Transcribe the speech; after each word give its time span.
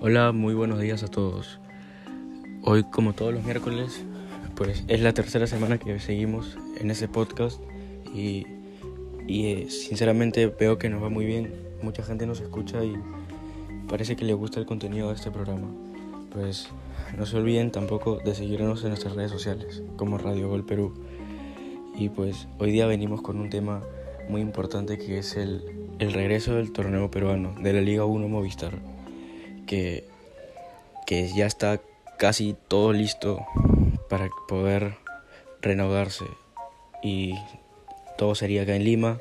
Hola, 0.00 0.30
muy 0.30 0.54
buenos 0.54 0.78
días 0.78 1.02
a 1.02 1.08
todos. 1.08 1.58
Hoy, 2.62 2.84
como 2.84 3.14
todos 3.14 3.34
los 3.34 3.42
miércoles, 3.42 4.04
pues 4.54 4.84
es 4.86 5.00
la 5.00 5.12
tercera 5.12 5.48
semana 5.48 5.78
que 5.78 5.98
seguimos 5.98 6.56
en 6.78 6.92
ese 6.92 7.08
podcast 7.08 7.60
y, 8.14 8.46
eh, 9.26 9.66
sinceramente 9.68 10.46
veo 10.46 10.78
que 10.78 10.88
nos 10.88 11.02
va 11.02 11.08
muy 11.08 11.26
bien. 11.26 11.52
Mucha 11.82 12.04
gente 12.04 12.28
nos 12.28 12.40
escucha 12.40 12.84
y 12.84 12.94
parece 13.88 14.14
que 14.14 14.24
le 14.24 14.34
gusta 14.34 14.60
el 14.60 14.66
contenido 14.66 15.08
de 15.08 15.16
este 15.16 15.32
programa. 15.32 15.66
Pues 16.30 16.68
no 17.16 17.26
se 17.26 17.36
olviden 17.36 17.72
tampoco 17.72 18.20
de 18.24 18.36
seguirnos 18.36 18.84
en 18.84 18.90
nuestras 18.90 19.16
redes 19.16 19.32
sociales 19.32 19.82
como 19.96 20.16
Radio 20.16 20.48
Gol 20.48 20.64
Perú. 20.64 20.94
Y 21.96 22.10
pues 22.10 22.46
hoy 22.60 22.70
día 22.70 22.86
venimos 22.86 23.20
con 23.20 23.40
un 23.40 23.50
tema 23.50 23.82
muy 24.28 24.42
importante 24.42 24.96
que 24.96 25.18
es 25.18 25.36
el, 25.36 25.88
el 25.98 26.12
regreso 26.12 26.54
del 26.54 26.70
torneo 26.70 27.10
peruano 27.10 27.56
de 27.60 27.72
la 27.72 27.80
Liga 27.80 28.04
1 28.04 28.28
Movistar 28.28 28.78
que, 29.68 30.04
que 31.06 31.30
ya 31.36 31.46
está 31.46 31.80
casi 32.18 32.56
todo 32.66 32.92
listo 32.92 33.46
para 34.08 34.28
poder 34.48 34.96
renovarse 35.60 36.24
y 37.02 37.34
todo 38.16 38.34
sería 38.34 38.62
acá 38.62 38.74
en 38.74 38.82
Lima 38.82 39.18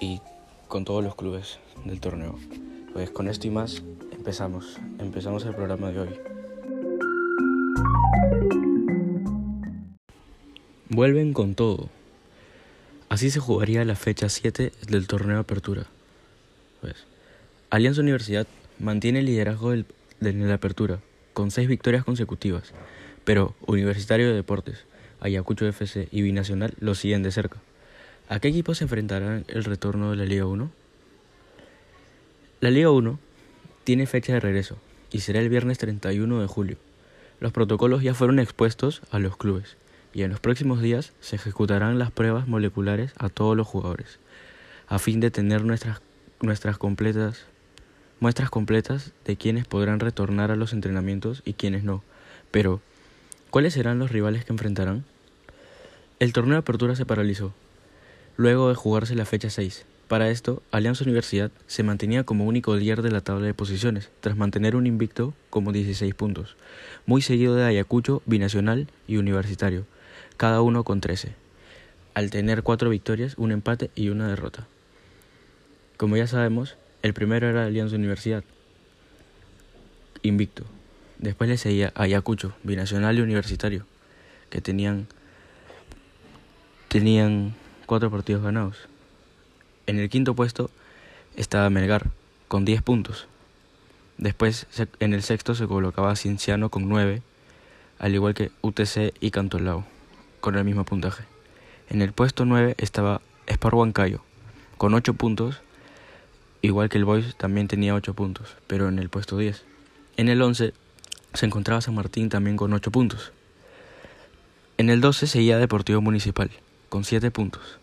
y 0.00 0.20
con 0.68 0.84
todos 0.84 1.02
los 1.02 1.14
clubes 1.14 1.58
del 1.86 2.00
torneo. 2.00 2.38
Pues 2.92 3.10
con 3.10 3.28
esto 3.28 3.46
y 3.46 3.50
más 3.50 3.82
empezamos, 4.10 4.78
empezamos 4.98 5.46
el 5.46 5.54
programa 5.54 5.90
de 5.90 6.00
hoy. 6.00 6.20
Vuelven 10.90 11.32
con 11.32 11.54
todo. 11.54 11.88
Así 13.08 13.30
se 13.30 13.40
jugaría 13.40 13.84
la 13.84 13.94
fecha 13.94 14.28
7 14.28 14.72
del 14.88 15.06
torneo 15.06 15.38
apertura. 15.38 15.86
Pues, 16.80 16.96
Alianza 17.70 18.02
Universidad 18.02 18.46
mantiene 18.82 19.20
el 19.20 19.26
liderazgo 19.26 19.70
del, 19.70 19.86
de 20.20 20.32
la 20.32 20.54
apertura, 20.54 20.98
con 21.32 21.50
seis 21.50 21.68
victorias 21.68 22.04
consecutivas, 22.04 22.74
pero 23.24 23.54
Universitario 23.66 24.28
de 24.28 24.34
Deportes, 24.34 24.84
Ayacucho 25.20 25.66
FC 25.66 26.08
y 26.10 26.22
Binacional 26.22 26.74
lo 26.80 26.94
siguen 26.96 27.22
de 27.22 27.30
cerca. 27.30 27.58
¿A 28.28 28.40
qué 28.40 28.48
equipos 28.48 28.78
se 28.78 28.84
enfrentarán 28.84 29.44
el 29.48 29.64
retorno 29.64 30.10
de 30.10 30.16
la 30.16 30.24
Liga 30.24 30.46
1? 30.46 30.70
La 32.60 32.70
Liga 32.70 32.90
1 32.90 33.18
tiene 33.84 34.06
fecha 34.06 34.32
de 34.32 34.40
regreso 34.40 34.76
y 35.12 35.20
será 35.20 35.40
el 35.40 35.48
viernes 35.48 35.78
31 35.78 36.40
de 36.40 36.46
julio. 36.48 36.76
Los 37.38 37.52
protocolos 37.52 38.02
ya 38.02 38.14
fueron 38.14 38.40
expuestos 38.40 39.02
a 39.12 39.20
los 39.20 39.36
clubes 39.36 39.76
y 40.12 40.22
en 40.22 40.30
los 40.30 40.40
próximos 40.40 40.82
días 40.82 41.12
se 41.20 41.36
ejecutarán 41.36 42.00
las 42.00 42.10
pruebas 42.10 42.48
moleculares 42.48 43.12
a 43.16 43.28
todos 43.28 43.56
los 43.56 43.66
jugadores, 43.66 44.18
a 44.88 44.98
fin 44.98 45.20
de 45.20 45.30
tener 45.30 45.64
nuestras, 45.64 46.02
nuestras 46.40 46.78
completas 46.78 47.46
muestras 48.22 48.50
completas 48.50 49.10
de 49.24 49.34
quienes 49.34 49.66
podrán 49.66 49.98
retornar 49.98 50.52
a 50.52 50.56
los 50.56 50.72
entrenamientos 50.72 51.42
y 51.44 51.54
quienes 51.54 51.82
no. 51.82 52.04
Pero, 52.52 52.80
¿cuáles 53.50 53.74
serán 53.74 53.98
los 53.98 54.12
rivales 54.12 54.44
que 54.44 54.52
enfrentarán? 54.52 55.04
El 56.20 56.32
torneo 56.32 56.52
de 56.52 56.60
apertura 56.60 56.94
se 56.94 57.04
paralizó, 57.04 57.52
luego 58.36 58.68
de 58.68 58.76
jugarse 58.76 59.16
la 59.16 59.24
fecha 59.24 59.50
6. 59.50 59.86
Para 60.06 60.30
esto, 60.30 60.62
Alianza 60.70 61.02
Universidad 61.02 61.50
se 61.66 61.82
mantenía 61.82 62.22
como 62.22 62.44
único 62.44 62.76
líder 62.76 63.02
de 63.02 63.10
la 63.10 63.22
tabla 63.22 63.46
de 63.46 63.54
posiciones, 63.54 64.08
tras 64.20 64.36
mantener 64.36 64.76
un 64.76 64.86
invicto 64.86 65.34
como 65.50 65.72
16 65.72 66.14
puntos, 66.14 66.54
muy 67.06 67.22
seguido 67.22 67.56
de 67.56 67.64
Ayacucho, 67.64 68.22
Binacional 68.24 68.86
y 69.08 69.16
Universitario, 69.16 69.84
cada 70.36 70.60
uno 70.60 70.84
con 70.84 71.00
13, 71.00 71.34
al 72.14 72.30
tener 72.30 72.62
cuatro 72.62 72.88
victorias, 72.88 73.34
un 73.36 73.50
empate 73.50 73.90
y 73.96 74.10
una 74.10 74.28
derrota. 74.28 74.68
Como 75.96 76.16
ya 76.16 76.28
sabemos, 76.28 76.76
el 77.02 77.14
primero 77.14 77.48
era 77.48 77.66
Alianza 77.66 77.96
Universidad, 77.96 78.44
invicto. 80.22 80.64
Después 81.18 81.50
le 81.50 81.56
seguía 81.56 81.92
Ayacucho, 81.94 82.54
Binacional 82.62 83.18
y 83.18 83.22
Universitario, 83.22 83.86
que 84.50 84.60
tenían, 84.60 85.08
tenían 86.88 87.54
cuatro 87.86 88.10
partidos 88.10 88.42
ganados. 88.42 88.88
En 89.86 89.98
el 89.98 90.08
quinto 90.08 90.34
puesto 90.34 90.70
estaba 91.36 91.70
Melgar, 91.70 92.10
con 92.46 92.64
10 92.64 92.82
puntos. 92.82 93.26
Después 94.18 94.66
en 95.00 95.14
el 95.14 95.22
sexto 95.22 95.54
se 95.56 95.66
colocaba 95.66 96.14
Cienciano 96.14 96.68
con 96.68 96.88
9, 96.88 97.22
al 97.98 98.14
igual 98.14 98.34
que 98.34 98.52
UTC 98.62 99.14
y 99.20 99.30
Cantolao, 99.32 99.84
con 100.40 100.56
el 100.56 100.64
mismo 100.64 100.84
puntaje. 100.84 101.24
En 101.88 102.00
el 102.00 102.12
puesto 102.12 102.44
9 102.44 102.76
estaba 102.78 103.20
Sport 103.46 103.74
Huancayo, 103.74 104.22
con 104.76 104.94
8 104.94 105.14
puntos 105.14 105.60
igual 106.62 106.88
que 106.88 106.98
el 106.98 107.04
Boys 107.04 107.36
también 107.36 107.68
tenía 107.68 107.94
8 107.94 108.14
puntos, 108.14 108.56
pero 108.66 108.88
en 108.88 108.98
el 108.98 109.10
puesto 109.10 109.36
10. 109.36 109.64
En 110.16 110.28
el 110.28 110.40
11 110.40 110.72
se 111.34 111.46
encontraba 111.46 111.80
San 111.80 111.94
Martín 111.94 112.28
también 112.28 112.56
con 112.56 112.72
8 112.72 112.90
puntos. 112.90 113.32
En 114.78 114.88
el 114.88 115.00
12 115.00 115.26
seguía 115.26 115.58
Deportivo 115.58 116.00
Municipal, 116.00 116.50
con 116.88 117.04
7 117.04 117.30
puntos. 117.30 117.78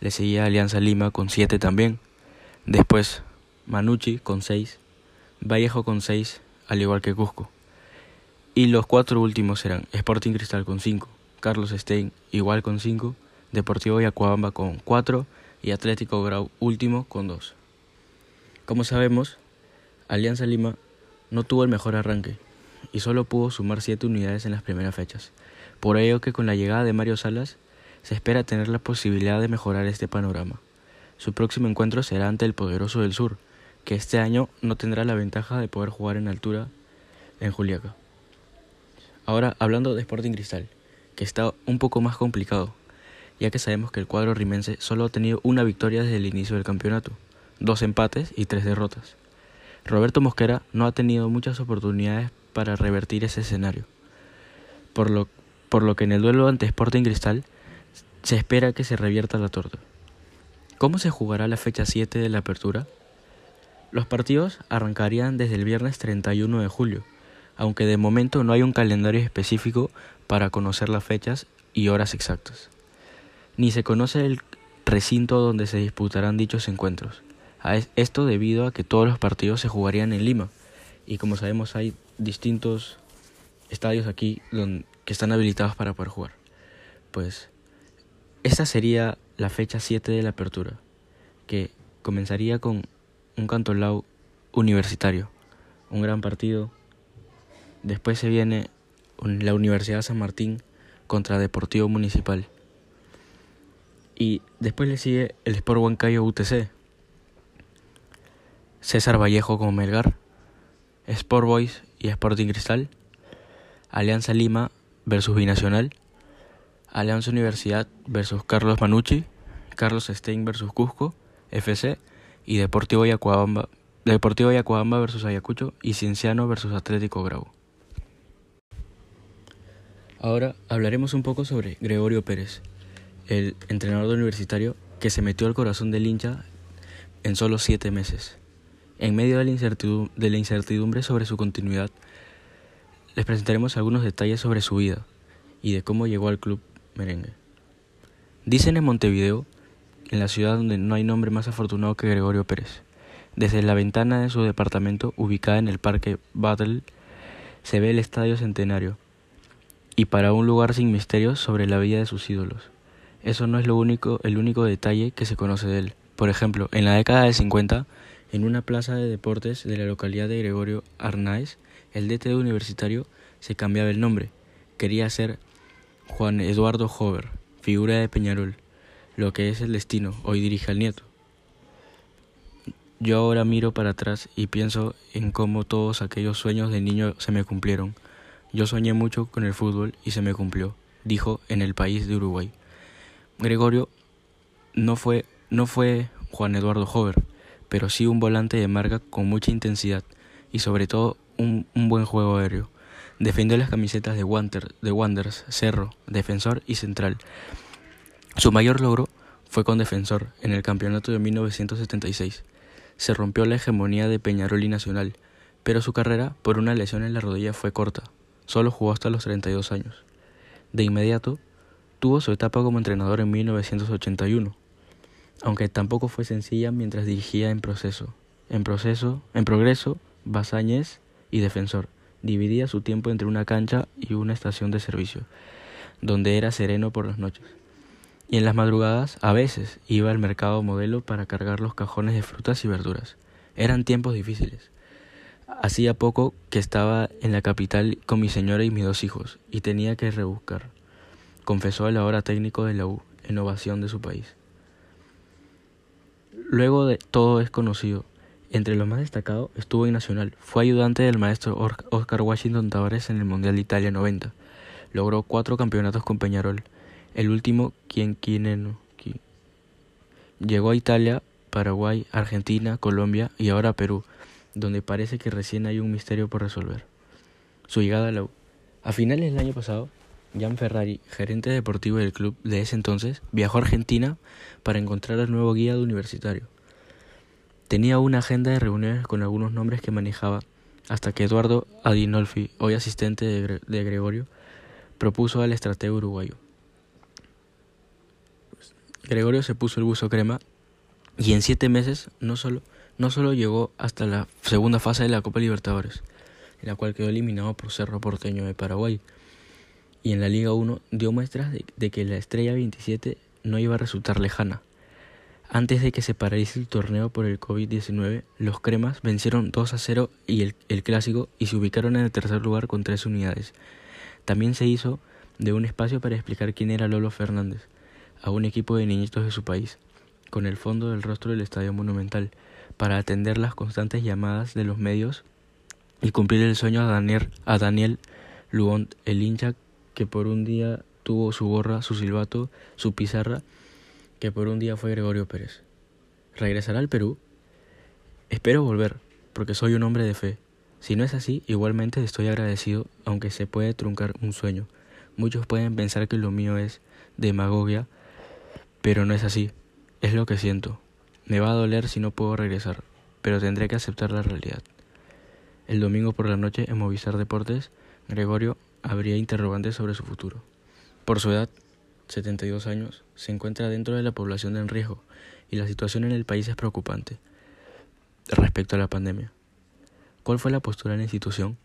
Le 0.00 0.10
seguía 0.10 0.44
Alianza 0.44 0.80
Lima 0.80 1.10
con 1.10 1.28
7 1.28 1.58
también. 1.58 1.98
Después 2.66 3.22
Manucci 3.66 4.18
con 4.18 4.42
6, 4.42 4.78
Vallejo 5.40 5.82
con 5.82 6.00
6, 6.00 6.40
al 6.68 6.80
igual 6.80 7.00
que 7.00 7.14
Cusco. 7.14 7.50
Y 8.54 8.66
los 8.66 8.86
cuatro 8.86 9.20
últimos 9.20 9.64
eran 9.64 9.84
Sporting 9.92 10.32
Cristal 10.32 10.64
con 10.64 10.80
5, 10.80 11.08
Carlos 11.40 11.70
Stein 11.70 12.12
igual 12.32 12.62
con 12.62 12.80
5, 12.80 13.14
Deportivo 13.52 14.00
Yacuabamba 14.00 14.50
con 14.50 14.80
4 14.84 15.26
y 15.62 15.70
Atlético 15.72 16.22
Grau 16.22 16.50
último 16.60 17.04
con 17.04 17.28
2. 17.28 17.57
Como 18.68 18.84
sabemos, 18.84 19.38
Alianza 20.08 20.44
Lima 20.44 20.74
no 21.30 21.42
tuvo 21.42 21.64
el 21.64 21.70
mejor 21.70 21.96
arranque 21.96 22.36
y 22.92 23.00
solo 23.00 23.24
pudo 23.24 23.50
sumar 23.50 23.80
7 23.80 24.06
unidades 24.06 24.44
en 24.44 24.52
las 24.52 24.60
primeras 24.60 24.94
fechas. 24.94 25.32
Por 25.80 25.96
ello 25.96 26.20
que 26.20 26.34
con 26.34 26.44
la 26.44 26.54
llegada 26.54 26.84
de 26.84 26.92
Mario 26.92 27.16
Salas 27.16 27.56
se 28.02 28.14
espera 28.14 28.44
tener 28.44 28.68
la 28.68 28.78
posibilidad 28.78 29.40
de 29.40 29.48
mejorar 29.48 29.86
este 29.86 30.06
panorama. 30.06 30.60
Su 31.16 31.32
próximo 31.32 31.66
encuentro 31.66 32.02
será 32.02 32.28
ante 32.28 32.44
el 32.44 32.52
Poderoso 32.52 33.00
del 33.00 33.14
Sur, 33.14 33.38
que 33.84 33.94
este 33.94 34.18
año 34.18 34.50
no 34.60 34.76
tendrá 34.76 35.06
la 35.06 35.14
ventaja 35.14 35.58
de 35.58 35.68
poder 35.68 35.88
jugar 35.88 36.18
en 36.18 36.28
altura 36.28 36.68
en 37.40 37.52
Juliaca. 37.52 37.94
Ahora 39.24 39.56
hablando 39.60 39.94
de 39.94 40.02
Sporting 40.02 40.32
Cristal, 40.32 40.68
que 41.16 41.24
está 41.24 41.54
un 41.64 41.78
poco 41.78 42.02
más 42.02 42.18
complicado, 42.18 42.74
ya 43.40 43.48
que 43.48 43.58
sabemos 43.58 43.92
que 43.92 44.00
el 44.00 44.06
cuadro 44.06 44.34
rimense 44.34 44.76
solo 44.78 45.06
ha 45.06 45.08
tenido 45.08 45.40
una 45.42 45.64
victoria 45.64 46.02
desde 46.02 46.18
el 46.18 46.26
inicio 46.26 46.56
del 46.56 46.64
campeonato 46.66 47.12
dos 47.60 47.82
empates 47.82 48.32
y 48.36 48.46
tres 48.46 48.64
derrotas. 48.64 49.16
Roberto 49.84 50.20
Mosquera 50.20 50.62
no 50.72 50.86
ha 50.86 50.92
tenido 50.92 51.28
muchas 51.28 51.60
oportunidades 51.60 52.30
para 52.52 52.76
revertir 52.76 53.24
ese 53.24 53.40
escenario, 53.40 53.84
por 54.92 55.10
lo, 55.10 55.28
por 55.68 55.82
lo 55.82 55.96
que 55.96 56.04
en 56.04 56.12
el 56.12 56.22
duelo 56.22 56.48
ante 56.48 56.66
Sporting 56.66 57.02
Cristal 57.02 57.44
se 58.22 58.36
espera 58.36 58.72
que 58.72 58.84
se 58.84 58.96
revierta 58.96 59.38
la 59.38 59.48
torta. 59.48 59.78
¿Cómo 60.76 60.98
se 60.98 61.10
jugará 61.10 61.48
la 61.48 61.56
fecha 61.56 61.86
7 61.86 62.18
de 62.18 62.28
la 62.28 62.38
apertura? 62.38 62.86
Los 63.90 64.06
partidos 64.06 64.58
arrancarían 64.68 65.38
desde 65.38 65.54
el 65.54 65.64
viernes 65.64 65.98
31 65.98 66.60
de 66.60 66.68
julio, 66.68 67.04
aunque 67.56 67.86
de 67.86 67.96
momento 67.96 68.44
no 68.44 68.52
hay 68.52 68.62
un 68.62 68.72
calendario 68.72 69.20
específico 69.20 69.90
para 70.26 70.50
conocer 70.50 70.88
las 70.88 71.04
fechas 71.04 71.46
y 71.72 71.88
horas 71.88 72.14
exactas. 72.14 72.70
Ni 73.56 73.70
se 73.70 73.82
conoce 73.82 74.26
el 74.26 74.40
recinto 74.84 75.40
donde 75.40 75.66
se 75.66 75.78
disputarán 75.78 76.36
dichos 76.36 76.68
encuentros. 76.68 77.22
Esto 77.96 78.24
debido 78.24 78.66
a 78.66 78.72
que 78.72 78.84
todos 78.84 79.06
los 79.08 79.18
partidos 79.18 79.60
se 79.60 79.68
jugarían 79.68 80.12
en 80.12 80.24
Lima 80.24 80.48
y 81.06 81.18
como 81.18 81.36
sabemos 81.36 81.76
hay 81.76 81.94
distintos 82.18 82.98
estadios 83.70 84.06
aquí 84.06 84.40
que 84.50 85.12
están 85.12 85.32
habilitados 85.32 85.74
para 85.76 85.92
poder 85.92 86.08
jugar. 86.08 86.32
Pues 87.10 87.48
esta 88.42 88.66
sería 88.66 89.18
la 89.36 89.48
fecha 89.48 89.80
7 89.80 90.12
de 90.12 90.22
la 90.22 90.30
apertura, 90.30 90.78
que 91.46 91.70
comenzaría 92.02 92.58
con 92.58 92.84
un 93.36 93.46
Cantolao 93.46 94.04
universitario, 94.52 95.30
un 95.90 96.02
gran 96.02 96.20
partido. 96.20 96.70
Después 97.82 98.18
se 98.18 98.28
viene 98.28 98.68
la 99.22 99.54
Universidad 99.54 100.02
San 100.02 100.18
Martín 100.18 100.62
contra 101.06 101.38
Deportivo 101.38 101.88
Municipal. 101.88 102.46
Y 104.14 104.42
después 104.60 104.88
le 104.88 104.96
sigue 104.96 105.34
el 105.44 105.54
Sport 105.56 105.80
Huancayo 105.80 106.24
UTC, 106.24 106.68
César 108.80 109.20
Vallejo 109.20 109.58
con 109.58 109.74
Melgar, 109.74 110.14
Sport 111.06 111.46
Boys 111.46 111.82
y 111.98 112.08
Sporting 112.08 112.46
Cristal, 112.46 112.88
Alianza 113.90 114.34
Lima 114.34 114.70
versus 115.04 115.34
Binacional, 115.34 115.94
Alianza 116.92 117.30
Universidad 117.30 117.88
versus 118.06 118.44
Carlos 118.44 118.80
Manucci, 118.80 119.24
Carlos 119.74 120.06
Stein 120.06 120.44
versus 120.44 120.72
Cusco, 120.72 121.14
FC 121.50 121.98
y 122.46 122.58
Deportivo 122.58 123.04
Yacuabamba, 123.04 123.68
Deportivo 124.04 124.50
versus 124.50 125.24
Ayacucho 125.24 125.74
y 125.82 125.94
Cienciano 125.94 126.46
versus 126.46 126.72
Atlético 126.72 127.24
Grau. 127.24 127.48
Ahora 130.20 130.54
hablaremos 130.68 131.14
un 131.14 131.22
poco 131.22 131.44
sobre 131.44 131.78
Gregorio 131.80 132.24
Pérez, 132.24 132.62
el 133.26 133.56
entrenador 133.68 134.16
universitario 134.16 134.76
que 135.00 135.10
se 135.10 135.22
metió 135.22 135.46
al 135.46 135.54
corazón 135.54 135.90
del 135.90 136.06
hincha 136.06 136.44
en 137.24 137.34
solo 137.34 137.58
siete 137.58 137.90
meses 137.90 138.38
En 138.98 139.14
medio 139.14 139.38
de 139.38 139.44
la, 139.44 140.36
incertidumbre, 140.36 141.02
sobre 141.04 141.24
su 141.24 141.36
continuidad, 141.36 141.90
les 143.14 143.24
presentaremos 143.24 143.76
algunos 143.76 144.02
detalles 144.02 144.40
sobre 144.40 144.60
su 144.60 144.76
vida 144.76 145.06
y 145.62 145.72
de 145.72 145.82
cómo 145.82 146.08
llegó 146.08 146.28
al 146.28 146.40
club 146.40 146.60
merengue. 146.96 147.32
Dicen 148.44 148.76
en 148.76 148.84
Montevideo, 148.84 149.46
en 150.10 150.18
la 150.18 150.26
ciudad 150.26 150.56
donde 150.56 150.78
no 150.78 150.96
hay 150.96 151.04
nombre 151.04 151.30
más 151.30 151.46
afortunado 151.46 151.94
que 151.94 152.08
Gregorio 152.08 152.44
Pérez. 152.44 152.82
Desde 153.36 153.62
la 153.62 153.74
ventana 153.74 154.20
de 154.20 154.30
su 154.30 154.42
departamento, 154.42 155.14
ubicada 155.16 155.58
en 155.58 155.68
el 155.68 155.78
Parque 155.78 156.18
Battle, 156.34 156.80
se 157.62 157.78
ve 157.78 157.90
el 157.90 158.00
Estadio 158.00 158.36
Centenario, 158.36 158.96
y 159.94 160.06
para 160.06 160.32
un 160.32 160.46
lugar 160.46 160.74
sin 160.74 160.90
misterios 160.90 161.38
sobre 161.38 161.66
la 161.66 161.78
vida 161.78 161.98
de 161.98 162.06
sus 162.06 162.28
ídolos. 162.30 162.70
Eso 163.22 163.46
no 163.46 163.58
es 163.58 163.66
lo 163.66 163.76
único, 163.76 164.20
el 164.24 164.38
único 164.38 164.64
detalle 164.64 165.12
que 165.12 165.26
se 165.26 165.36
conoce 165.36 165.66
de 165.68 165.78
él. 165.78 165.94
Por 166.16 166.30
ejemplo, 166.30 166.68
en 166.72 166.84
la 166.84 166.94
década 166.94 167.24
de 167.24 167.32
50, 167.32 167.86
en 168.32 168.44
una 168.44 168.62
plaza 168.62 168.94
de 168.94 169.08
deportes 169.08 169.64
de 169.64 169.76
la 169.76 169.84
localidad 169.84 170.28
de 170.28 170.38
Gregorio 170.38 170.84
Arnaez, 170.98 171.58
el 171.92 172.08
DT 172.08 172.34
universitario 172.34 173.06
se 173.40 173.54
cambiaba 173.54 173.90
el 173.90 174.00
nombre. 174.00 174.30
Quería 174.76 175.08
ser 175.10 175.38
Juan 176.06 176.40
Eduardo 176.40 176.86
Hover, 176.86 177.28
figura 177.62 177.96
de 177.96 178.08
Peñarol, 178.08 178.56
lo 179.16 179.32
que 179.32 179.48
es 179.48 179.60
el 179.60 179.72
destino, 179.72 180.14
hoy 180.24 180.40
dirige 180.40 180.70
al 180.70 180.78
nieto. 180.78 181.02
Yo 183.00 183.18
ahora 183.18 183.44
miro 183.44 183.72
para 183.72 183.90
atrás 183.90 184.28
y 184.34 184.48
pienso 184.48 184.94
en 185.14 185.30
cómo 185.30 185.64
todos 185.64 186.02
aquellos 186.02 186.38
sueños 186.38 186.72
de 186.72 186.80
niño 186.80 187.14
se 187.18 187.30
me 187.30 187.44
cumplieron. 187.44 187.94
Yo 188.52 188.66
soñé 188.66 188.92
mucho 188.92 189.26
con 189.26 189.44
el 189.44 189.54
fútbol 189.54 189.94
y 190.04 190.10
se 190.10 190.22
me 190.22 190.34
cumplió, 190.34 190.74
dijo 191.04 191.40
en 191.48 191.62
el 191.62 191.74
país 191.74 192.08
de 192.08 192.16
Uruguay. 192.16 192.50
Gregorio 193.38 193.88
no 194.74 194.96
fue, 194.96 195.24
no 195.48 195.66
fue 195.66 196.08
Juan 196.32 196.56
Eduardo 196.56 196.88
Hover, 196.92 197.22
pero 197.68 197.88
sí 197.88 198.06
un 198.06 198.20
volante 198.20 198.56
de 198.56 198.68
marca 198.68 198.98
con 198.98 199.26
mucha 199.26 199.50
intensidad 199.50 200.04
y 200.52 200.60
sobre 200.60 200.86
todo 200.86 201.16
un, 201.36 201.66
un 201.74 201.88
buen 201.88 202.04
juego 202.04 202.38
aéreo. 202.38 202.70
Defendió 203.18 203.56
las 203.56 203.70
camisetas 203.70 204.16
de, 204.16 204.24
Wander, 204.24 204.74
de 204.80 204.92
Wanderers, 204.92 205.44
Cerro, 205.48 205.90
Defensor 206.06 206.62
y 206.66 206.76
Central. 206.76 207.18
Su 208.36 208.52
mayor 208.52 208.80
logro 208.80 209.08
fue 209.50 209.64
con 209.64 209.78
Defensor 209.78 210.28
en 210.40 210.52
el 210.52 210.62
campeonato 210.62 211.10
de 211.10 211.18
1976. 211.18 212.44
Se 212.96 213.14
rompió 213.14 213.44
la 213.44 213.56
hegemonía 213.56 214.08
de 214.08 214.20
Peñarol 214.20 214.62
y 214.62 214.68
Nacional, 214.68 215.14
pero 215.62 215.82
su 215.82 215.92
carrera 215.92 216.34
por 216.42 216.58
una 216.58 216.74
lesión 216.74 217.02
en 217.02 217.14
la 217.14 217.20
rodilla 217.20 217.52
fue 217.52 217.72
corta. 217.72 218.04
Solo 218.46 218.70
jugó 218.70 218.92
hasta 218.92 219.10
los 219.10 219.24
32 219.24 219.72
años. 219.72 220.04
De 220.72 220.84
inmediato, 220.84 221.38
tuvo 221.98 222.20
su 222.20 222.32
etapa 222.32 222.62
como 222.62 222.78
entrenador 222.78 223.20
en 223.20 223.30
1981, 223.30 224.56
aunque 225.42 225.68
tampoco 225.68 226.08
fue 226.08 226.24
sencilla 226.24 226.72
mientras 226.72 227.06
dirigía 227.06 227.50
en 227.50 227.60
proceso, 227.60 228.14
en 228.50 228.64
proceso, 228.64 229.22
en 229.34 229.44
progreso, 229.44 229.98
Basáñez 230.24 231.00
y 231.30 231.40
Defensor. 231.40 231.88
Dividía 232.22 232.66
su 232.66 232.80
tiempo 232.80 233.10
entre 233.10 233.28
una 233.28 233.44
cancha 233.44 233.86
y 233.98 234.14
una 234.14 234.32
estación 234.32 234.70
de 234.70 234.80
servicio, 234.80 235.22
donde 236.00 236.36
era 236.36 236.50
sereno 236.50 236.90
por 236.90 237.06
las 237.06 237.18
noches. 237.18 237.44
Y 238.28 238.36
en 238.36 238.44
las 238.44 238.54
madrugadas, 238.54 239.18
a 239.22 239.32
veces, 239.32 239.78
iba 239.86 240.10
al 240.10 240.18
mercado 240.18 240.62
modelo 240.62 241.00
para 241.00 241.26
cargar 241.26 241.60
los 241.60 241.74
cajones 241.74 242.14
de 242.14 242.22
frutas 242.22 242.64
y 242.64 242.68
verduras. 242.68 243.16
Eran 243.56 243.84
tiempos 243.84 244.14
difíciles. 244.14 244.70
Hacía 245.62 245.94
poco 245.94 246.34
que 246.50 246.58
estaba 246.58 247.08
en 247.22 247.32
la 247.32 247.40
capital 247.40 247.98
con 248.04 248.20
mi 248.20 248.28
señora 248.28 248.64
y 248.64 248.70
mis 248.70 248.84
dos 248.84 249.02
hijos, 249.02 249.38
y 249.50 249.62
tenía 249.62 249.96
que 249.96 250.10
rebuscar, 250.10 250.68
confesó 251.44 251.88
el 251.88 251.96
ahora 251.96 252.20
técnico 252.20 252.64
de 252.66 252.74
la 252.74 252.86
U, 252.86 253.00
en 253.24 253.38
ovación 253.38 253.80
de 253.80 253.88
su 253.88 254.00
país. 254.00 254.37
Luego 256.50 256.86
de 256.86 256.98
todo 256.98 257.40
es 257.40 257.50
conocido. 257.50 258.04
Entre 258.50 258.74
los 258.74 258.88
más 258.88 259.00
destacados 259.00 259.50
estuvo 259.54 259.86
en 259.86 259.92
Nacional. 259.92 260.34
Fue 260.40 260.62
ayudante 260.62 261.02
del 261.02 261.18
maestro 261.18 261.56
Oscar 261.90 262.22
Washington 262.22 262.70
Tavares 262.70 263.10
en 263.10 263.18
el 263.18 263.24
Mundial 263.24 263.54
de 263.54 263.60
Italia 263.60 263.90
90. 263.90 264.32
Logró 264.92 265.22
cuatro 265.22 265.56
campeonatos 265.56 266.02
con 266.02 266.18
Peñarol. 266.18 266.62
El 267.14 267.30
último, 267.30 267.72
quien, 267.86 268.14
quien, 268.14 268.76
quien 268.96 269.20
llegó 270.40 270.70
a 270.70 270.76
Italia, 270.76 271.22
Paraguay, 271.50 272.06
Argentina, 272.10 272.78
Colombia 272.78 273.30
y 273.36 273.50
ahora 273.50 273.74
Perú 273.74 274.04
donde 274.54 274.82
parece 274.82 275.18
que 275.18 275.30
recién 275.30 275.66
hay 275.66 275.80
un 275.80 275.90
misterio 275.90 276.28
por 276.28 276.42
resolver. 276.42 276.84
Su 277.66 277.82
llegada 277.82 278.08
a 278.08 278.12
la 278.12 278.24
U. 278.24 278.30
A 278.82 278.92
finales 278.92 279.32
del 279.32 279.40
año 279.40 279.52
pasado, 279.52 279.88
Ferrari, 280.56 281.00
gerente 281.08 281.50
deportivo 281.50 281.98
del 281.98 282.12
club 282.12 282.36
de 282.44 282.60
ese 282.60 282.76
entonces, 282.76 283.22
viajó 283.32 283.58
a 283.58 283.62
Argentina 283.62 284.16
para 284.62 284.78
encontrar 284.78 285.18
al 285.20 285.30
nuevo 285.30 285.52
guía 285.54 285.74
de 285.74 285.80
universitario. 285.80 286.46
Tenía 287.68 287.98
una 287.98 288.18
agenda 288.18 288.50
de 288.50 288.58
reuniones 288.58 289.06
con 289.06 289.22
algunos 289.22 289.52
nombres 289.52 289.80
que 289.80 289.90
manejaba, 289.90 290.40
hasta 290.88 291.12
que 291.12 291.24
Eduardo 291.24 291.66
Adinolfi, 291.84 292.50
hoy 292.58 292.74
asistente 292.74 293.26
de, 293.26 293.84
Gregorio, 293.84 294.26
propuso 294.96 295.42
al 295.42 295.52
estratego 295.52 295.96
uruguayo. 295.96 296.34
Gregorio 299.04 299.42
se 299.42 299.54
puso 299.54 299.80
el 299.80 299.84
buzo 299.84 300.08
crema 300.08 300.38
y 301.16 301.32
en 301.32 301.42
siete 301.42 301.68
meses 301.68 302.10
no 302.20 302.36
solo 302.36 302.62
no 302.98 303.10
solo 303.10 303.32
llegó 303.32 303.70
hasta 303.78 304.06
la 304.06 304.26
segunda 304.42 304.80
fase 304.80 305.04
de 305.04 305.08
la 305.08 305.22
Copa 305.22 305.38
Libertadores, 305.38 306.02
en 306.60 306.68
la 306.68 306.74
cual 306.74 306.94
quedó 306.94 307.08
eliminado 307.08 307.54
por 307.54 307.70
Cerro 307.70 308.00
Porteño 308.00 308.44
de 308.44 308.54
Paraguay, 308.54 309.00
y 310.02 310.12
en 310.12 310.20
la 310.20 310.28
Liga 310.28 310.52
1 310.52 310.80
dio 310.90 311.12
muestras 311.12 311.52
de, 311.52 311.90
que 311.90 312.04
la 312.04 312.16
estrella 312.16 312.54
27 312.54 313.18
no 313.42 313.58
iba 313.58 313.74
a 313.74 313.78
resultar 313.78 314.20
lejana. 314.20 314.62
Antes 315.50 315.82
de 315.82 315.92
que 315.92 316.02
se 316.02 316.14
paralice 316.14 316.60
el 316.60 316.66
torneo 316.66 317.08
por 317.08 317.24
el 317.24 317.40
COVID-19, 317.40 318.22
los 318.38 318.60
cremas 318.60 319.00
vencieron 319.02 319.50
2 319.50 319.74
a 319.74 319.78
0 319.78 320.10
y 320.26 320.42
el, 320.42 320.54
el 320.68 320.82
clásico 320.82 321.28
y 321.38 321.46
se 321.46 321.56
ubicaron 321.56 321.96
en 321.96 322.04
el 322.04 322.10
tercer 322.10 322.42
lugar 322.42 322.66
con 322.66 322.84
tres 322.84 323.06
unidades. 323.06 323.54
También 324.24 324.54
se 324.54 324.66
hizo 324.66 325.00
de 325.38 325.52
un 325.52 325.64
espacio 325.64 326.00
para 326.00 326.16
explicar 326.16 326.52
quién 326.52 326.70
era 326.70 326.88
Lolo 326.88 327.10
Fernández, 327.10 327.66
a 328.22 328.30
un 328.30 328.44
equipo 328.44 328.76
de 328.76 328.86
niñitos 328.86 329.24
de 329.24 329.30
su 329.30 329.42
país, 329.42 329.78
con 330.30 330.46
el 330.46 330.56
fondo 330.56 330.90
del 330.90 331.02
rostro 331.02 331.30
del 331.30 331.40
Estadio 331.40 331.72
Monumental, 331.72 332.30
para 332.76 332.98
atender 332.98 333.38
las 333.38 333.54
constantes 333.54 334.02
llamadas 334.02 334.54
de 334.54 334.64
los 334.64 334.78
medios 334.78 335.24
y 336.02 336.10
cumplir 336.10 336.42
el 336.42 336.56
sueño 336.56 336.82
a 336.82 336.86
Daniel, 336.86 337.30
a 337.44 337.58
Daniel 337.58 337.98
Luont, 338.50 338.94
el 339.04 339.22
hincha 339.22 339.54
que 339.98 340.06
por 340.06 340.28
un 340.28 340.44
día 340.44 340.84
tuvo 341.02 341.32
su 341.32 341.48
gorra, 341.48 341.82
su 341.82 341.96
silbato, 341.96 342.50
su 342.76 342.92
pizarra, 342.92 343.42
que 344.20 344.30
por 344.30 344.46
un 344.46 344.60
día 344.60 344.76
fue 344.76 344.92
Gregorio 344.92 345.26
Pérez. 345.26 345.62
¿Regresará 346.36 346.78
al 346.78 346.88
Perú? 346.88 347.18
Espero 348.30 348.62
volver, 348.62 348.98
porque 349.32 349.54
soy 349.54 349.74
un 349.74 349.82
hombre 349.82 350.04
de 350.04 350.14
fe. 350.14 350.38
Si 350.78 350.94
no 350.94 351.02
es 351.02 351.14
así, 351.14 351.42
igualmente 351.48 352.04
estoy 352.04 352.28
agradecido, 352.28 352.86
aunque 353.06 353.32
se 353.32 353.48
puede 353.48 353.74
truncar 353.74 354.12
un 354.22 354.32
sueño. 354.32 354.68
Muchos 355.16 355.46
pueden 355.46 355.74
pensar 355.74 356.06
que 356.06 356.16
lo 356.16 356.30
mío 356.30 356.58
es 356.58 356.80
demagogia, 357.16 357.88
pero 358.80 359.04
no 359.04 359.14
es 359.14 359.24
así. 359.24 359.50
Es 360.00 360.14
lo 360.14 360.26
que 360.26 360.38
siento. 360.38 360.78
Me 361.26 361.40
va 361.40 361.50
a 361.50 361.54
doler 361.54 361.88
si 361.88 361.98
no 361.98 362.12
puedo 362.12 362.36
regresar, 362.36 362.84
pero 363.20 363.40
tendré 363.40 363.66
que 363.66 363.74
aceptar 363.74 364.12
la 364.12 364.22
realidad. 364.22 364.62
El 365.66 365.80
domingo 365.80 366.12
por 366.12 366.28
la 366.28 366.36
noche 366.36 366.66
en 366.68 366.78
Movistar 366.78 367.16
Deportes, 367.16 367.72
Gregorio 368.06 368.56
habría 368.82 369.16
interrogantes 369.16 369.74
sobre 369.74 369.94
su 369.94 370.02
futuro. 370.02 370.42
Por 371.04 371.20
su 371.20 371.30
edad, 371.30 371.48
72 372.08 372.66
años, 372.66 373.04
se 373.14 373.32
encuentra 373.32 373.68
dentro 373.68 373.94
de 373.94 374.02
la 374.02 374.12
población 374.12 374.56
en 374.56 374.68
riesgo 374.68 375.02
y 375.50 375.56
la 375.56 375.66
situación 375.66 376.04
en 376.04 376.12
el 376.12 376.24
país 376.24 376.48
es 376.48 376.56
preocupante 376.56 377.18
respecto 378.28 378.76
a 378.76 378.78
la 378.78 378.88
pandemia. 378.88 379.32
¿Cuál 380.22 380.38
fue 380.38 380.50
la 380.50 380.60
postura 380.60 380.92
de 380.92 380.98
la 380.98 381.04
institución? 381.04 381.56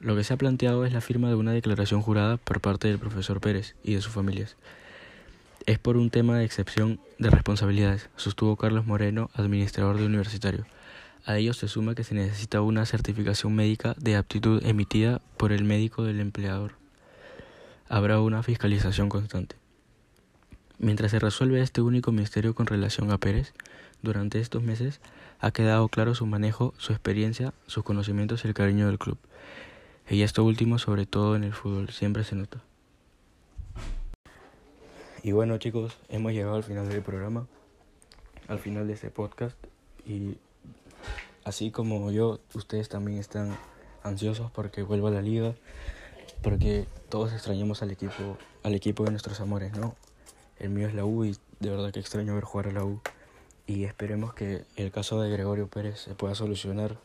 Lo 0.00 0.16
que 0.16 0.24
se 0.24 0.34
ha 0.34 0.36
planteado 0.36 0.84
es 0.84 0.92
la 0.92 1.00
firma 1.00 1.28
de 1.28 1.34
una 1.34 1.52
declaración 1.52 2.02
jurada 2.02 2.36
por 2.36 2.60
parte 2.60 2.88
del 2.88 2.98
profesor 2.98 3.40
Pérez 3.40 3.74
y 3.82 3.94
de 3.94 4.00
sus 4.00 4.12
familias 4.12 4.56
es 5.68 5.78
por 5.78 5.98
un 5.98 6.08
tema 6.08 6.38
de 6.38 6.46
excepción 6.46 6.98
de 7.18 7.28
responsabilidades, 7.28 8.08
sostuvo 8.16 8.56
Carlos 8.56 8.86
Moreno, 8.86 9.28
administrador 9.34 9.98
de 9.98 10.06
universitario. 10.06 10.64
A 11.28 11.36
ello 11.36 11.52
se 11.52 11.68
suma 11.68 11.94
que 11.94 12.04
se 12.04 12.14
necesita 12.14 12.62
una 12.62 12.86
certificación 12.86 13.54
médica 13.54 13.94
de 13.98 14.16
aptitud 14.16 14.64
emitida 14.64 15.20
por 15.36 15.52
el 15.52 15.62
médico 15.62 16.02
del 16.02 16.20
empleador. 16.20 16.72
Habrá 17.86 18.18
una 18.22 18.42
fiscalización 18.42 19.10
constante. 19.10 19.54
Mientras 20.78 21.10
se 21.10 21.18
resuelve 21.18 21.60
este 21.60 21.82
único 21.82 22.12
misterio 22.12 22.54
con 22.54 22.64
relación 22.64 23.10
a 23.10 23.18
Pérez, 23.18 23.52
durante 24.00 24.40
estos 24.40 24.62
meses 24.62 25.02
ha 25.38 25.50
quedado 25.50 25.86
claro 25.88 26.14
su 26.14 26.24
manejo, 26.24 26.72
su 26.78 26.94
experiencia, 26.94 27.52
sus 27.66 27.84
conocimientos 27.84 28.46
y 28.46 28.48
el 28.48 28.54
cariño 28.54 28.86
del 28.86 28.98
club. 28.98 29.18
Y 30.08 30.22
esto 30.22 30.42
último, 30.44 30.78
sobre 30.78 31.04
todo 31.04 31.36
en 31.36 31.44
el 31.44 31.52
fútbol, 31.52 31.90
siempre 31.90 32.24
se 32.24 32.36
nota. 32.36 32.62
Y 35.22 35.32
bueno 35.32 35.58
chicos, 35.58 35.98
hemos 36.08 36.32
llegado 36.32 36.56
al 36.56 36.64
final 36.64 36.88
del 36.88 37.02
programa, 37.02 37.46
al 38.46 38.60
final 38.60 38.86
de 38.86 38.94
este 38.94 39.10
podcast 39.10 39.58
y 40.06 40.38
así 41.48 41.70
como 41.70 42.10
yo, 42.10 42.40
ustedes 42.54 42.90
también 42.90 43.18
están 43.18 43.56
ansiosos 44.02 44.50
porque 44.50 44.82
vuelva 44.82 45.08
a 45.08 45.12
la 45.12 45.22
liga, 45.22 45.54
porque 46.42 46.86
todos 47.08 47.32
extrañamos 47.32 47.82
al 47.82 47.90
equipo, 47.90 48.36
al 48.62 48.74
equipo 48.74 49.04
de 49.04 49.12
nuestros 49.12 49.40
amores, 49.40 49.72
¿no? 49.72 49.96
El 50.58 50.68
mío 50.68 50.88
es 50.88 50.94
la 50.94 51.06
U 51.06 51.24
y 51.24 51.36
de 51.60 51.70
verdad 51.70 51.90
que 51.90 52.00
extraño 52.00 52.34
ver 52.34 52.44
jugar 52.44 52.68
a 52.68 52.72
la 52.72 52.84
U. 52.84 53.00
y 53.66 53.84
esperemos 53.84 54.34
que 54.34 54.64
el 54.76 54.90
caso 54.90 55.20
de 55.22 55.30
Gregorio 55.30 55.68
Pérez 55.68 56.00
se 56.00 56.14
pueda 56.14 56.34
solucionar 56.34 56.98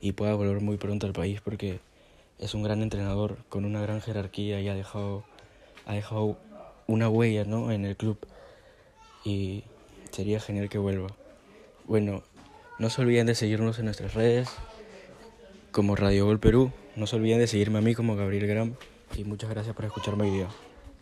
y 0.00 0.12
pueda 0.12 0.34
volver 0.34 0.60
muy 0.60 0.76
pronto 0.76 1.06
al 1.06 1.12
país 1.12 1.40
porque 1.40 1.80
es 2.38 2.54
un 2.54 2.62
gran 2.62 2.82
entrenador 2.82 3.38
con 3.48 3.64
una 3.64 3.80
gran 3.80 4.00
jerarquía 4.00 4.60
y 4.60 4.68
ha 4.68 4.74
dejado, 4.74 5.24
ha 5.86 5.94
dejado 5.94 6.38
una 6.86 7.08
huella 7.08 7.44
¿no? 7.44 7.72
en 7.72 7.84
el 7.84 7.96
club 7.96 8.18
y 9.24 9.64
sería 10.12 10.38
genial 10.38 10.68
que 10.68 10.78
vuelva. 10.78 11.08
Bueno, 11.88 12.22
no 12.78 12.90
se 12.90 13.02
olviden 13.02 13.26
de 13.26 13.34
seguirnos 13.34 13.78
en 13.78 13.86
nuestras 13.86 14.14
redes 14.14 14.48
como 15.72 15.96
Radio 15.96 16.26
Gol 16.26 16.38
Perú, 16.38 16.72
no 16.96 17.06
se 17.06 17.16
olviden 17.16 17.38
de 17.38 17.46
seguirme 17.46 17.78
a 17.78 17.82
mí 17.82 17.94
como 17.94 18.16
Gabriel 18.16 18.46
Gram 18.46 18.74
y 19.16 19.24
muchas 19.24 19.50
gracias 19.50 19.74
por 19.74 19.84
escucharme 19.84 20.24
hoy 20.24 20.30
día. 20.30 20.48